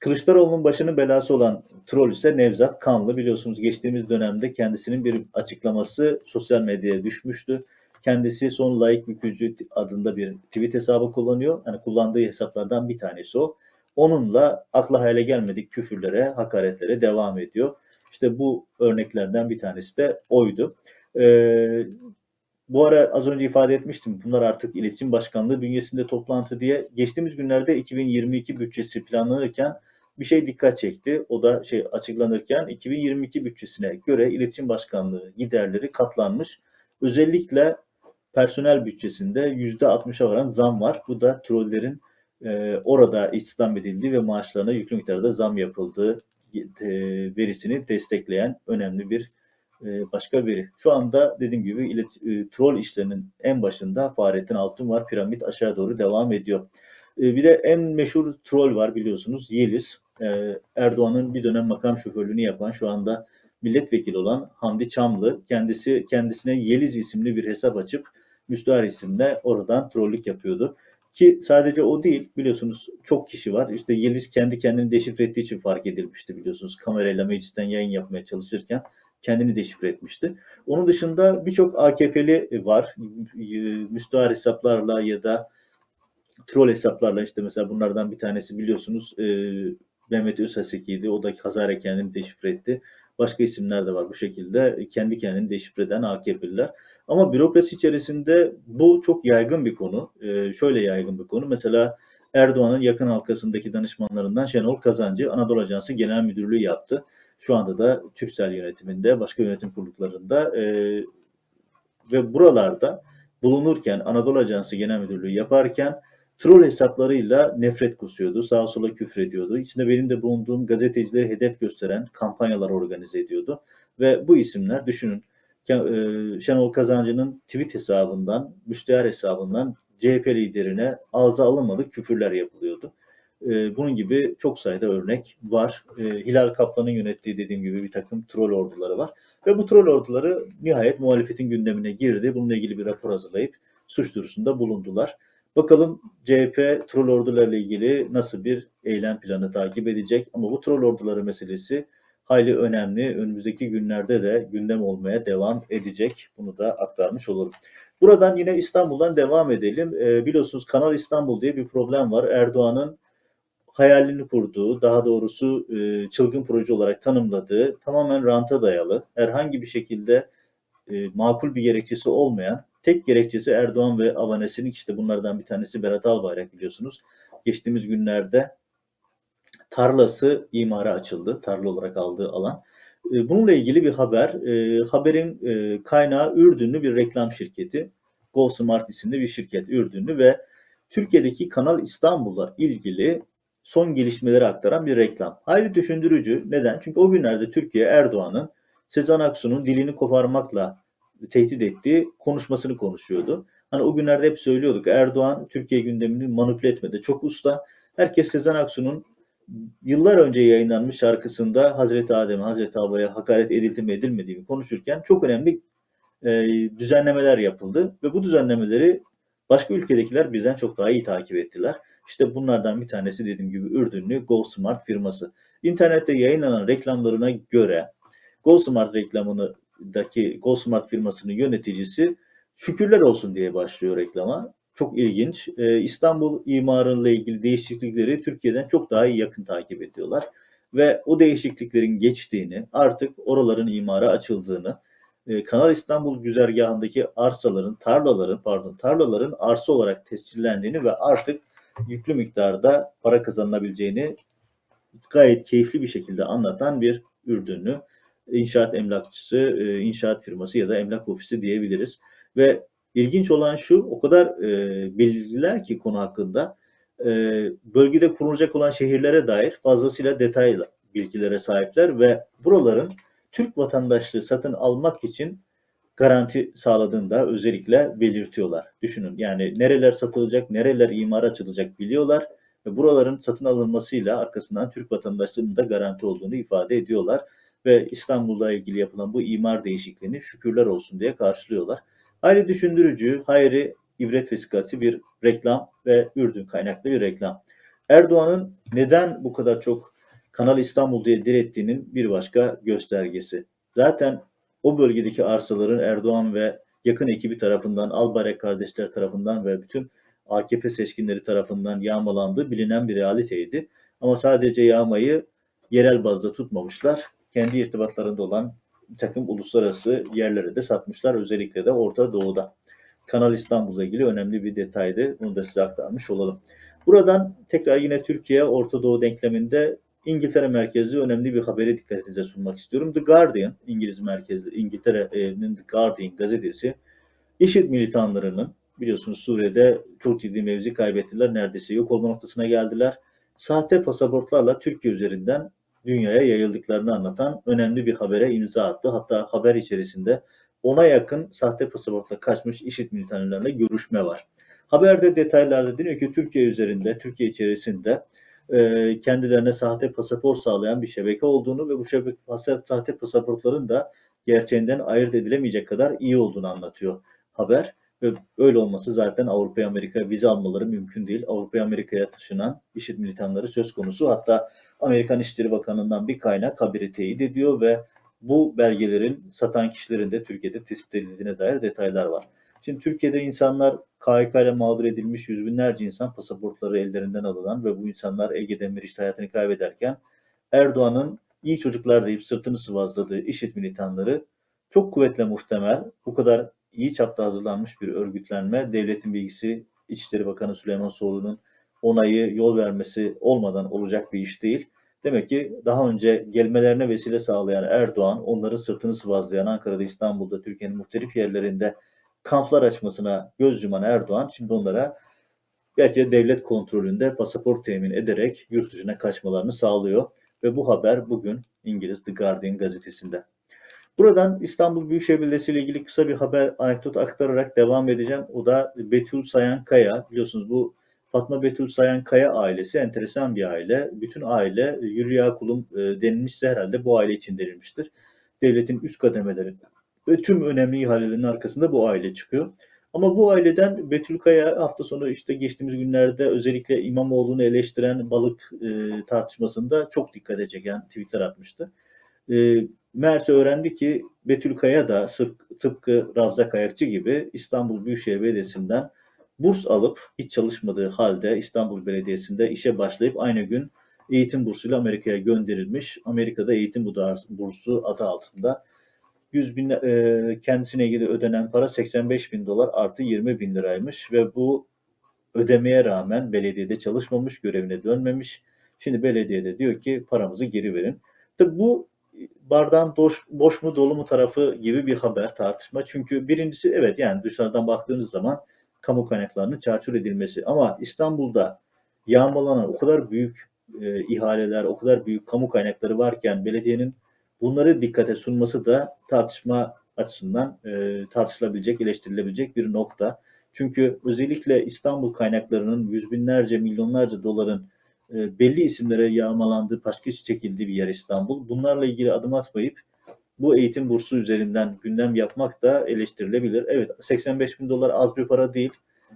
[0.00, 3.16] Kılıçdaroğlu'nun başının belası olan troll ise Nevzat Kanlı.
[3.16, 7.64] Biliyorsunuz geçtiğimiz dönemde kendisinin bir açıklaması sosyal medyaya düşmüştü.
[8.02, 11.62] Kendisi son layık bükücü adında bir tweet hesabı kullanıyor.
[11.66, 13.56] Yani kullandığı hesaplardan bir tanesi o.
[13.96, 17.76] Onunla akla hayale gelmedik küfürlere, hakaretlere devam ediyor.
[18.12, 20.74] İşte bu örneklerden bir tanesi de oydu.
[21.18, 21.86] Ee,
[22.68, 24.20] bu ara az önce ifade etmiştim.
[24.24, 26.88] Bunlar artık iletişim başkanlığı bünyesinde toplantı diye.
[26.94, 29.76] Geçtiğimiz günlerde 2022 bütçesi planlanırken
[30.18, 31.26] bir şey dikkat çekti.
[31.28, 36.60] O da şey açıklanırken 2022 bütçesine göre iletişim başkanlığı giderleri katlanmış.
[37.00, 37.76] Özellikle
[38.34, 41.02] personel bütçesinde %60'a varan zam var.
[41.08, 42.00] Bu da trollerin
[42.44, 46.24] e, orada istihdam edildiği ve maaşlarına yüklü miktarda zam yapıldığı
[47.36, 49.30] verisini destekleyen önemli bir
[49.82, 50.68] e, başka veri.
[50.78, 55.06] Şu anda dediğim gibi ilet, e, troll işlerinin en başında Fahrettin Altun var.
[55.06, 56.66] Piramit aşağı doğru devam ediyor.
[57.18, 60.00] E, bir de en meşhur troll var biliyorsunuz Yeliz.
[60.22, 63.26] E, Erdoğan'ın bir dönem makam şoförlüğünü yapan şu anda
[63.62, 68.08] milletvekili olan Hamdi Çamlı kendisi kendisine Yeliz isimli bir hesap açıp
[68.48, 70.76] Müstahar isimle oradan trollük yapıyordu.
[71.14, 73.70] Ki sadece o değil biliyorsunuz çok kişi var.
[73.72, 76.76] İşte Yeliz kendi kendini deşifre ettiği için fark edilmişti biliyorsunuz.
[76.76, 78.82] Kamerayla meclisten yayın yapmaya çalışırken
[79.22, 80.34] kendini deşifre etmişti.
[80.66, 82.94] Onun dışında birçok AKP'li var.
[83.90, 85.48] Müstahar hesaplarla ya da
[86.46, 89.24] troll hesaplarla işte mesela bunlardan bir tanesi biliyorsunuz e,
[90.10, 91.10] Mehmet Özhaseki'ydi.
[91.10, 92.80] O da kazara kendini deşifre etti.
[93.18, 96.70] Başka isimler de var bu şekilde kendi kendini deşifre eden AKP'liler.
[97.08, 100.10] Ama bürokrasi içerisinde bu çok yaygın bir konu.
[100.20, 101.46] Ee, şöyle yaygın bir konu.
[101.46, 101.98] Mesela
[102.34, 107.04] Erdoğan'ın yakın halkasındaki danışmanlarından Şenol Kazancı Anadolu Ajansı Genel Müdürlüğü yaptı.
[107.38, 110.64] Şu anda da Türksel yönetiminde, başka yönetim kuruluklarında e,
[112.12, 113.02] ve buralarda
[113.42, 116.00] bulunurken Anadolu Ajansı Genel Müdürlüğü yaparken
[116.38, 119.58] troll hesaplarıyla nefret kusuyordu, sağa sola küfrediyordu.
[119.58, 123.60] İçinde benim de bulunduğum gazetecileri hedef gösteren kampanyalar organize ediyordu.
[124.00, 125.33] Ve bu isimler düşünün e,
[126.40, 132.92] Şenol Kazancı'nın tweet hesabından, müştehar hesabından CHP liderine ağza alınmadık küfürler yapılıyordu.
[133.46, 135.84] E, bunun gibi çok sayıda örnek var.
[135.98, 139.10] E, Hilal Kaplan'ın yönettiği dediğim gibi bir takım troll orduları var.
[139.46, 142.34] Ve bu troll orduları nihayet muhalefetin gündemine girdi.
[142.34, 143.54] Bununla ilgili bir rapor hazırlayıp
[143.88, 145.16] suç duyurusunda bulundular.
[145.56, 150.28] Bakalım CHP troll ordularla ilgili nasıl bir eylem planı takip edecek.
[150.32, 151.86] Ama bu troll orduları meselesi
[152.24, 153.18] hayli önemli.
[153.18, 156.28] Önümüzdeki günlerde de gündem olmaya devam edecek.
[156.38, 157.52] Bunu da aktarmış olurum.
[158.00, 159.94] Buradan yine İstanbul'dan devam edelim.
[160.00, 162.24] E, biliyorsunuz Kanal İstanbul diye bir problem var.
[162.24, 162.98] Erdoğan'ın
[163.66, 170.28] hayalini kurduğu, daha doğrusu e, çılgın proje olarak tanımladığı, tamamen ranta dayalı, herhangi bir şekilde
[170.90, 176.06] e, makul bir gerekçesi olmayan, tek gerekçesi Erdoğan ve avanesinin işte bunlardan bir tanesi Berat
[176.06, 177.02] Albayrak biliyorsunuz.
[177.44, 178.50] Geçtiğimiz günlerde
[179.74, 181.40] tarlası imara açıldı.
[181.40, 182.62] Tarla olarak aldığı alan.
[183.12, 184.28] E, bununla ilgili bir haber.
[184.28, 187.90] E, haberin e, kaynağı Ürdünlü bir reklam şirketi.
[188.32, 190.40] GoSmart isimli bir şirket Ürdünlü ve
[190.90, 193.22] Türkiye'deki Kanal İstanbul'la ilgili
[193.62, 195.40] son gelişmeleri aktaran bir reklam.
[195.42, 196.44] Hayli düşündürücü.
[196.46, 196.78] Neden?
[196.82, 198.50] Çünkü o günlerde Türkiye Erdoğan'ın
[198.88, 200.82] Sezen Aksu'nun dilini koparmakla
[201.30, 203.46] tehdit ettiği konuşmasını konuşuyordu.
[203.70, 207.64] Hani o günlerde hep söylüyorduk Erdoğan Türkiye gündemini manipüle etmede çok usta.
[207.96, 209.04] Herkes Sezen Aksu'nun
[209.82, 215.24] yıllar önce yayınlanmış şarkısında Hazreti Adem'e, Hazreti Havva'ya hakaret edildi mi edilmediği mi konuşurken çok
[215.24, 215.60] önemli
[216.22, 216.30] e,
[216.78, 219.02] düzenlemeler yapıldı ve bu düzenlemeleri
[219.50, 221.74] başka ülkedekiler bizden çok daha iyi takip ettiler.
[222.08, 225.32] İşte bunlardan bir tanesi dediğim gibi Ürdünlü GoSmart firması.
[225.62, 227.90] İnternette yayınlanan reklamlarına göre
[228.44, 232.16] GoSmart reklamındaki GoSmart firmasının yöneticisi
[232.54, 235.48] şükürler olsun diye başlıyor reklama çok ilginç.
[235.58, 240.24] Ee, İstanbul imarıyla ilgili değişiklikleri Türkiye'den çok daha iyi yakın takip ediyorlar.
[240.74, 244.78] Ve o değişikliklerin geçtiğini, artık oraların imara açıldığını,
[245.26, 251.42] e, Kanal İstanbul güzergahındaki arsaların, tarlaların, pardon, tarlaların arsa olarak tescillendiğini ve artık
[251.88, 254.16] yüklü miktarda para kazanılabileceğini
[255.10, 257.80] gayet keyifli bir şekilde anlatan bir Ürdünlü
[258.32, 262.00] inşaat emlakçısı, e, inşaat firması ya da emlak ofisi diyebiliriz.
[262.36, 266.56] Ve İlginç olan şu, o kadar e, bilgiler ki konu hakkında
[267.00, 267.06] e,
[267.64, 272.90] bölgede kurulacak olan şehirlere dair fazlasıyla detaylı bilgilere sahipler ve buraların
[273.32, 275.40] Türk vatandaşlığı satın almak için
[275.96, 278.66] garanti sağladığını da özellikle belirtiyorlar.
[278.82, 282.28] Düşünün yani nereler satılacak, nereler imar açılacak biliyorlar
[282.66, 287.20] ve buraların satın alınmasıyla arkasından Türk vatandaşlığının da garanti olduğunu ifade ediyorlar
[287.66, 291.78] ve İstanbul'la ilgili yapılan bu imar değişikliğini şükürler olsun diye karşılıyorlar.
[292.24, 297.42] Hayli düşündürücü, hayri ibret vesikası bir reklam ve Ürdün kaynaklı bir reklam.
[297.88, 299.94] Erdoğan'ın neden bu kadar çok
[300.32, 303.44] Kanal İstanbul diye direttiğinin bir başka göstergesi.
[303.74, 304.22] Zaten
[304.62, 309.90] o bölgedeki arsaların Erdoğan ve yakın ekibi tarafından, Albayrak kardeşler tarafından ve bütün
[310.26, 313.68] AKP seçkinleri tarafından yağmalandığı bilinen bir realiteydi.
[314.00, 315.26] Ama sadece yağmayı
[315.70, 317.02] yerel bazda tutmamışlar.
[317.32, 318.54] Kendi irtibatlarında olan
[318.94, 321.14] bir takım uluslararası yerlere de satmışlar.
[321.14, 322.54] Özellikle de Orta Doğu'da.
[323.06, 325.16] Kanal İstanbul'la ilgili önemli bir detaydı.
[325.20, 326.40] Bunu da size aktarmış olalım.
[326.86, 332.92] Buradan tekrar yine Türkiye Orta Doğu denkleminde İngiltere merkezli önemli bir haberi dikkatinize sunmak istiyorum.
[332.92, 336.74] The Guardian, İngiliz merkezli, İngiltere'nin The Guardian gazetesi,
[337.40, 341.34] IŞİD militanlarının biliyorsunuz Suriye'de çok ciddi mevzi kaybettiler.
[341.34, 342.98] Neredeyse yok olma noktasına geldiler.
[343.36, 345.50] Sahte pasaportlarla Türkiye üzerinden
[345.86, 348.88] dünyaya yayıldıklarını anlatan önemli bir habere imza attı.
[348.88, 350.22] Hatta haber içerisinde
[350.62, 354.26] ona yakın sahte pasaportla kaçmış IŞİD militanlarıyla görüşme var.
[354.66, 358.04] Haberde detaylarda deniyor ki Türkiye üzerinde, Türkiye içerisinde
[358.48, 362.18] e, kendilerine sahte pasaport sağlayan bir şebeke olduğunu ve bu şebeke,
[362.68, 363.92] sahte pasaportların da
[364.26, 367.00] gerçeğinden ayırt edilemeyecek kadar iyi olduğunu anlatıyor
[367.32, 367.74] haber.
[368.02, 371.24] Ve öyle olması zaten Avrupa Amerika'ya vize almaları mümkün değil.
[371.26, 374.08] Avrupa Amerika'ya taşınan IŞİD militanları söz konusu.
[374.08, 374.50] Hatta
[374.84, 377.80] Amerikan İçişleri Bakanı'ndan bir kaynak haberi teyit ediyor ve
[378.22, 382.28] bu belgelerin satan kişilerin de Türkiye'de tespit edildiğine dair detaylar var.
[382.62, 387.88] Şimdi Türkiye'de insanlar KHK ile mağdur edilmiş yüz binlerce insan pasaportları ellerinden alınan ve bu
[387.88, 389.96] insanlar Ege'de Meriç'te hayatını kaybederken
[390.52, 394.24] Erdoğan'ın iyi çocuklar deyip sırtını sıvazladığı IŞİD militanları
[394.70, 400.88] çok kuvvetle muhtemel bu kadar iyi çapta hazırlanmış bir örgütlenme devletin bilgisi İçişleri Bakanı Süleyman
[400.88, 401.38] Soylu'nun
[401.82, 404.66] onayı, yol vermesi olmadan olacak bir iş değil.
[405.04, 411.16] Demek ki daha önce gelmelerine vesile sağlayan Erdoğan, onların sırtını sıvazlayan Ankara'da, İstanbul'da, Türkiye'nin muhtelif
[411.16, 411.74] yerlerinde
[412.22, 414.98] kamplar açmasına göz yuman Erdoğan şimdi onlara
[415.78, 420.10] belki de devlet kontrolünde pasaport temin ederek yurt dışına kaçmalarını sağlıyor.
[420.42, 423.24] Ve bu haber bugün İngiliz The Guardian gazetesinde.
[423.98, 428.24] Buradan İstanbul Büyükşehir Belediyesi ile ilgili kısa bir haber anekdot aktararak devam edeceğim.
[428.32, 430.06] O da Betül Sayan Kaya.
[430.10, 430.74] Biliyorsunuz bu
[431.14, 433.90] Fatma Betül Sayan Kaya ailesi enteresan bir aile.
[433.92, 437.90] Bütün aile Yürüya Kulum e, denilmişse herhalde bu aile için denilmiştir.
[438.42, 439.54] Devletin üst kademeleri
[440.08, 442.52] ve tüm önemli ihalelerin arkasında bu aile çıkıyor.
[442.92, 448.68] Ama bu aileden Betül Kaya hafta sonu işte geçtiğimiz günlerde özellikle İmamoğlu'nu eleştiren balık e,
[449.06, 451.72] tartışmasında çok dikkat çeken tweetler atmıştı.
[452.32, 455.06] E, Meğerse öğrendi ki Betül Kaya da
[455.60, 458.90] tıpkı Ravza Kayakçı gibi İstanbul Büyükşehir Belediyesi'nden
[459.38, 463.70] burs alıp hiç çalışmadığı halde İstanbul Belediyesi'nde işe başlayıp aynı gün
[464.10, 465.98] eğitim bursuyla Amerika'ya gönderilmiş.
[466.04, 466.86] Amerika'da eğitim
[467.28, 468.64] bursu adı altında
[469.32, 474.34] 100 bin e, kendisine ilgili ödenen para 85 bin dolar artı 20 bin liraymış ve
[474.34, 474.66] bu
[475.34, 478.42] ödemeye rağmen belediyede çalışmamış, görevine dönmemiş.
[478.78, 481.00] Şimdi belediyede diyor ki paramızı geri verin.
[481.38, 481.88] Tabi bu
[482.40, 485.84] bardağın boş, boş mu dolu mu tarafı gibi bir haber tartışma.
[485.84, 488.40] Çünkü birincisi evet yani dışarıdan baktığınız zaman
[488.84, 490.44] kamu kaynaklarının çarçur edilmesi.
[490.46, 491.60] Ama İstanbul'da
[492.06, 496.94] yağmalanan o kadar büyük e, ihaleler, o kadar büyük kamu kaynakları varken belediyenin
[497.40, 503.20] bunları dikkate sunması da tartışma açısından e, tartışılabilecek, eleştirilebilecek bir nokta.
[503.52, 507.66] Çünkü özellikle İstanbul kaynaklarının yüz binlerce, milyonlarca doların
[508.14, 511.48] e, belli isimlere yağmalandığı, paşkeş çekildiği bir yer İstanbul.
[511.48, 512.80] Bunlarla ilgili adım atmayıp
[513.38, 516.64] bu eğitim bursu üzerinden gündem yapmak da eleştirilebilir.
[516.68, 518.70] Evet 85 bin dolar az bir para değil.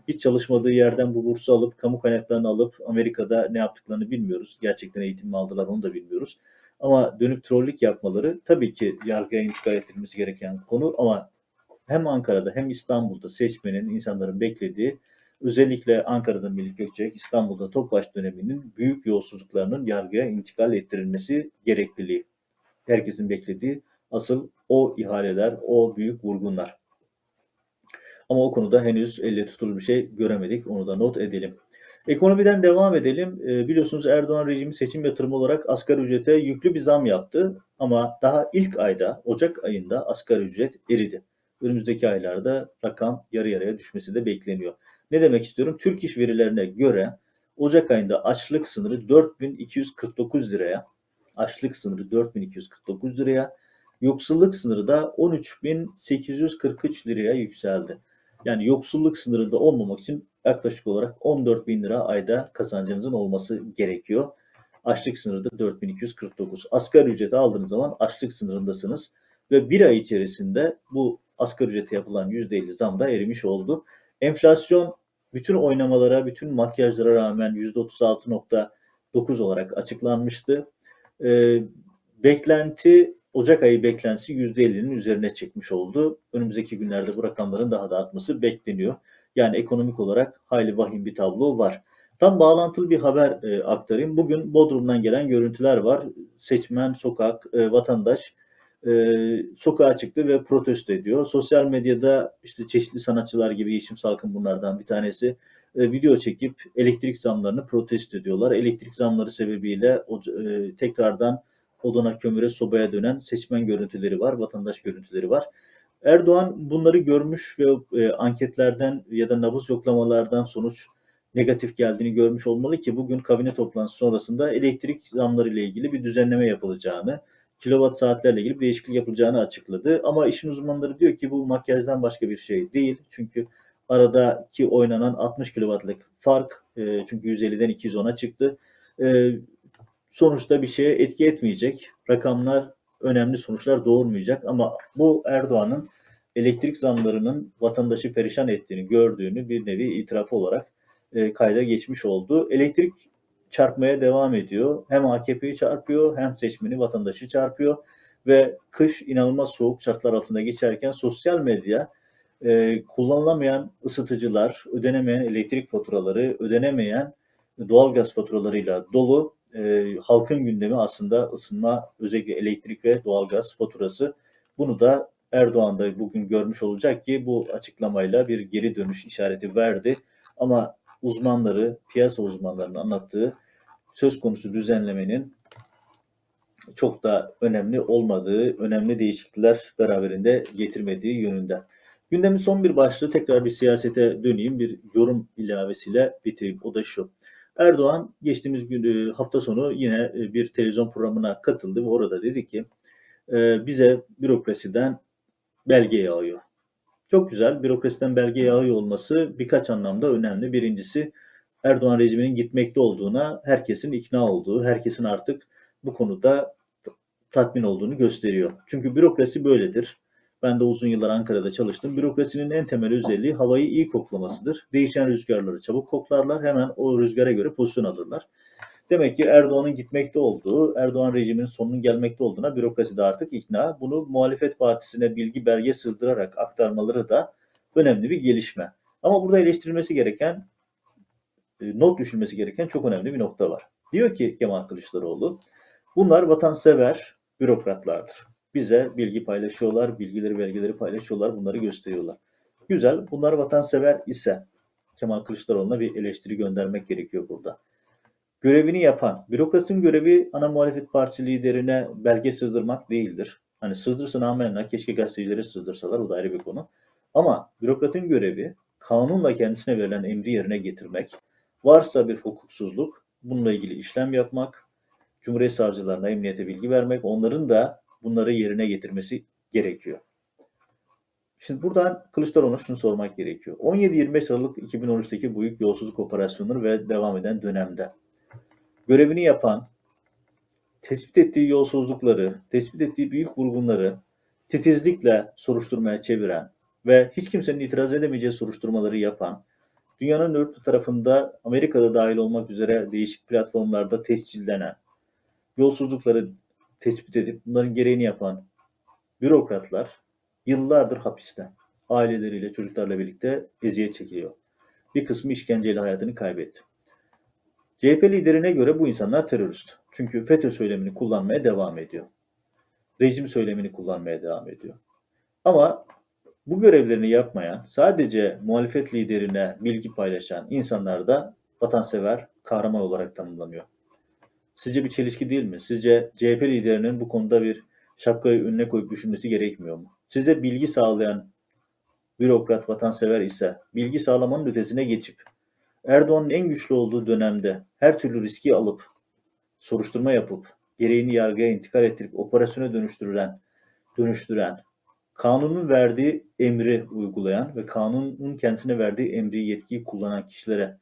[0.09, 4.59] Hiç çalışmadığı yerden bu bursu alıp, kamu kaynaklarını alıp Amerika'da ne yaptıklarını bilmiyoruz.
[4.63, 6.39] Gerçekten eğitim mi aldılar onu da bilmiyoruz.
[6.81, 11.31] Ama dönüp trollük yapmaları tabii ki yargıya intikal ettirilmesi gereken konu ama
[11.87, 14.99] hem Ankara'da hem İstanbul'da seçmenin, insanların beklediği
[15.41, 22.25] özellikle Ankara'da Melih Gökçek, İstanbul'da Topbaş döneminin büyük yolsuzluklarının yargıya intikal ettirilmesi gerekliliği.
[22.87, 26.77] Herkesin beklediği asıl o ihaleler, o büyük vurgunlar.
[28.29, 30.67] Ama o konuda henüz elle tutulur bir şey göremedik.
[30.67, 31.57] Onu da not edelim.
[32.09, 33.41] Ekonomiden devam edelim.
[33.43, 37.59] E, biliyorsunuz Erdoğan rejimi seçim yatırımı olarak asgari ücrete yüklü bir zam yaptı.
[37.79, 41.23] Ama daha ilk ayda, Ocak ayında asgari ücret eridi.
[41.61, 44.75] Önümüzdeki aylarda rakam yarı yarıya düşmesi de bekleniyor.
[45.11, 45.77] Ne demek istiyorum?
[45.81, 47.11] Türk İş verilerine göre
[47.57, 50.87] Ocak ayında açlık sınırı 4249 liraya,
[51.37, 53.57] açlık sınırı 4249 liraya,
[54.01, 57.99] yoksulluk sınırı da 13843 liraya yükseldi.
[58.45, 64.31] Yani yoksulluk sınırında olmamak için yaklaşık olarak 14 bin lira ayda kazancınızın olması gerekiyor.
[64.85, 66.67] Açlık sınırı da 4249.
[66.71, 69.13] Asgari ücreti aldığınız zaman açlık sınırındasınız.
[69.51, 73.85] Ve bir ay içerisinde bu asgari ücrete yapılan %50 zam da erimiş oldu.
[74.21, 74.97] Enflasyon
[75.35, 80.71] bütün oynamalara, bütün makyajlara rağmen %36.9 olarak açıklanmıştı.
[81.25, 81.63] Ee,
[82.25, 86.19] beklenti Ocak ayı beklentisi %50'nin üzerine çıkmış oldu.
[86.33, 88.95] Önümüzdeki günlerde bu rakamların daha da artması bekleniyor.
[89.37, 91.83] Yani ekonomik olarak hayli vahim bir tablo var.
[92.19, 94.17] Tam bağlantılı bir haber e, aktarayım.
[94.17, 96.03] Bugün Bodrum'dan gelen görüntüler var.
[96.39, 98.35] Seçmen, sokak, e, vatandaş
[98.87, 98.93] e,
[99.59, 101.27] sokağa çıktı ve protesto ediyor.
[101.27, 105.37] Sosyal medyada işte çeşitli sanatçılar gibi Yeşim Salkın bunlardan bir tanesi
[105.77, 108.53] e, video çekip elektrik zamlarını protesto ediyorlar.
[108.53, 111.43] Elektrik zamları sebebiyle o, e, tekrardan
[111.83, 115.45] odana, kömüre, sobaya dönen seçmen görüntüleri var, vatandaş görüntüleri var.
[116.05, 120.87] Erdoğan bunları görmüş ve e, anketlerden ya da nabız yoklamalardan sonuç
[121.35, 126.47] negatif geldiğini görmüş olmalı ki bugün kabine toplantısı sonrasında elektrik zamları ile ilgili bir düzenleme
[126.47, 127.21] yapılacağını,
[127.59, 130.01] kilowatt saatlerle ilgili bir değişiklik yapılacağını açıkladı.
[130.05, 133.03] Ama işin uzmanları diyor ki bu makyajdan başka bir şey değil.
[133.09, 133.47] Çünkü
[133.89, 138.59] aradaki oynanan 60 kW'lık fark e, çünkü 150'den 210'a çıktı.
[139.01, 139.33] E,
[140.11, 141.91] sonuçta bir şeye etki etmeyecek.
[142.11, 145.89] Rakamlar önemli sonuçlar doğurmayacak ama bu Erdoğan'ın
[146.37, 150.67] elektrik zamlarının vatandaşı perişan ettiğini gördüğünü bir nevi itirafı olarak
[151.13, 152.49] e, kayda geçmiş oldu.
[152.53, 152.93] Elektrik
[153.51, 154.85] çarpmaya devam ediyor.
[154.89, 157.77] Hem AKP'yi çarpıyor hem seçmeni vatandaşı çarpıyor
[158.27, 161.89] ve kış inanılmaz soğuk şartlar altında geçerken sosyal medya
[162.45, 167.15] e, kullanılamayan ısıtıcılar, ödenemeyen elektrik faturaları, ödenemeyen
[167.69, 174.15] doğalgaz faturalarıyla dolu e, halkın gündemi aslında ısınma, özellikle elektrik ve doğalgaz faturası.
[174.59, 179.97] Bunu da Erdoğan da bugün görmüş olacak ki bu açıklamayla bir geri dönüş işareti verdi.
[180.37, 183.37] Ama uzmanları, piyasa uzmanlarının anlattığı
[183.95, 185.35] söz konusu düzenlemenin
[186.77, 191.63] çok da önemli olmadığı, önemli değişiklikler beraberinde getirmediği yönünde.
[192.11, 196.59] Gündemin son bir başlığı tekrar bir siyasete döneyim, bir yorum ilavesiyle bitireyim.
[196.63, 197.11] O da şu.
[197.59, 202.47] Erdoğan geçtiğimiz gün e, hafta sonu yine e, bir televizyon programına katıldı ve orada dedi
[202.47, 202.65] ki
[203.33, 204.99] e, bize bürokrasiden
[205.69, 206.41] belge yağıyor.
[207.09, 207.63] Çok güzel.
[207.63, 210.53] Bürokrasiden belge yağıyor olması birkaç anlamda önemli.
[210.53, 211.13] Birincisi
[211.65, 215.43] Erdoğan rejiminin gitmekte olduğuna herkesin ikna olduğu, herkesin artık
[215.85, 216.55] bu konuda
[217.31, 218.53] tatmin olduğunu gösteriyor.
[218.67, 219.97] Çünkü bürokrasi böyledir.
[220.43, 221.97] Ben de uzun yıllar Ankara'da çalıştım.
[221.97, 224.69] Bürokrasinin en temel özelliği havayı iyi koklamasıdır.
[224.73, 226.45] Değişen rüzgarları çabuk koklarlar.
[226.45, 228.27] Hemen o rüzgara göre pozisyon alırlar.
[228.91, 233.79] Demek ki Erdoğan'ın gitmekte olduğu, Erdoğan rejiminin sonunun gelmekte olduğuna bürokrasi de artık ikna.
[233.81, 237.33] Bunu muhalefet partisine bilgi belge sızdırarak aktarmaları da
[237.75, 238.73] önemli bir gelişme.
[239.03, 240.49] Ama burada eleştirilmesi gereken,
[241.61, 243.63] e, not düşülmesi gereken çok önemli bir nokta var.
[243.93, 245.41] Diyor ki Kemal Kılıçdaroğlu,
[245.97, 248.27] bunlar vatansever bürokratlardır.
[248.59, 252.17] Bize bilgi paylaşıyorlar, bilgileri, belgeleri paylaşıyorlar, bunları gösteriyorlar.
[252.69, 254.45] Güzel, bunlar vatansever ise
[254.97, 257.59] Kemal Kılıçdaroğlu'na bir eleştiri göndermek gerekiyor burada.
[258.41, 263.41] Görevini yapan, bürokratın görevi ana muhalefet partisi liderine belge sızdırmak değildir.
[263.61, 266.69] Hani sızdırsın amenna, keşke gazetecilere sızdırsalar, o da ayrı bir konu.
[267.15, 271.15] Ama bürokratın görevi kanunla kendisine verilen emri yerine getirmek,
[271.65, 274.65] varsa bir hukuksuzluk, bununla ilgili işlem yapmak,
[275.21, 279.99] Cumhuriyet savcılarına, emniyete bilgi vermek, onların da bunları yerine getirmesi gerekiyor.
[281.39, 283.57] Şimdi buradan Kılıçdaroğlu'na şunu sormak gerekiyor.
[283.57, 287.93] 17-25 Aralık 2013'teki büyük yolsuzluk operasyonu ve devam eden dönemde
[288.89, 289.69] görevini yapan,
[290.83, 293.97] tespit ettiği yolsuzlukları, tespit ettiği büyük vurgunları
[294.49, 296.51] titizlikle soruşturmaya çeviren
[296.87, 299.45] ve hiç kimsenin itiraz edemeyeceği soruşturmaları yapan,
[300.01, 304.77] dünyanın dört tarafında Amerika'da dahil olmak üzere değişik platformlarda tescillenen,
[305.57, 306.29] yolsuzlukları
[306.81, 308.45] tespit edip bunların gereğini yapan
[309.21, 310.01] bürokratlar
[310.47, 311.51] yıllardır hapiste.
[311.89, 314.31] Aileleriyle, çocuklarla birlikte eziyet çekiliyor.
[314.95, 316.61] Bir kısmı işkenceyle hayatını kaybetti.
[317.79, 319.71] CHP liderine göre bu insanlar terörist.
[319.93, 322.07] Çünkü FETÖ söylemini kullanmaya devam ediyor.
[323.01, 324.75] Rejim söylemini kullanmaya devam ediyor.
[325.45, 325.85] Ama
[326.47, 333.65] bu görevlerini yapmayan, sadece muhalefet liderine bilgi paylaşan insanlar da vatansever, kahraman olarak tanımlanıyor.
[334.59, 335.61] Sizce bir çelişki değil mi?
[335.61, 337.65] Sizce CHP liderinin bu konuda bir
[337.97, 339.93] şapkayı önüne koyup düşünmesi gerekmiyor mu?
[340.09, 341.31] Size bilgi sağlayan
[342.21, 345.23] bürokrat, vatansever ise bilgi sağlamanın ötesine geçip
[345.85, 348.83] Erdoğan'ın en güçlü olduğu dönemde her türlü riski alıp
[349.61, 350.47] soruşturma yapıp
[350.79, 353.41] gereğini yargıya intikal ettirip operasyona dönüştüren,
[353.99, 354.57] dönüştüren,
[355.15, 360.79] kanunun verdiği emri uygulayan ve kanunun kendisine verdiği emri yetkiyi kullanan kişilere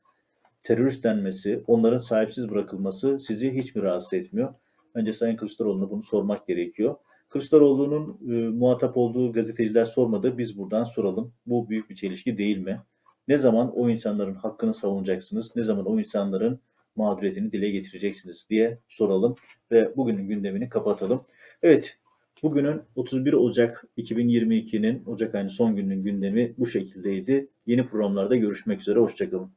[0.67, 4.55] terörist denmesi, onların sahipsiz bırakılması sizi hiç mi rahatsız etmiyor?
[4.95, 6.97] Önce Sayın Kılıçdaroğlu'na bunu sormak gerekiyor.
[7.29, 10.39] Kılıçdaroğlu'nun e, muhatap olduğu gazeteciler sormadı.
[10.39, 11.33] Biz buradan soralım.
[11.47, 12.81] Bu büyük bir çelişki değil mi?
[13.29, 15.57] Ne zaman o insanların hakkını savunacaksınız?
[15.57, 16.61] Ne zaman o insanların
[16.97, 19.35] mağduriyetini dile getireceksiniz diye soralım
[19.71, 21.21] ve bugünün gündemini kapatalım.
[21.63, 21.99] Evet,
[22.43, 27.49] bugünün 31 Ocak 2022'nin Ocak ayının son gününün gündemi bu şekildeydi.
[27.67, 29.51] Yeni programlarda görüşmek üzere, hoşçakalın.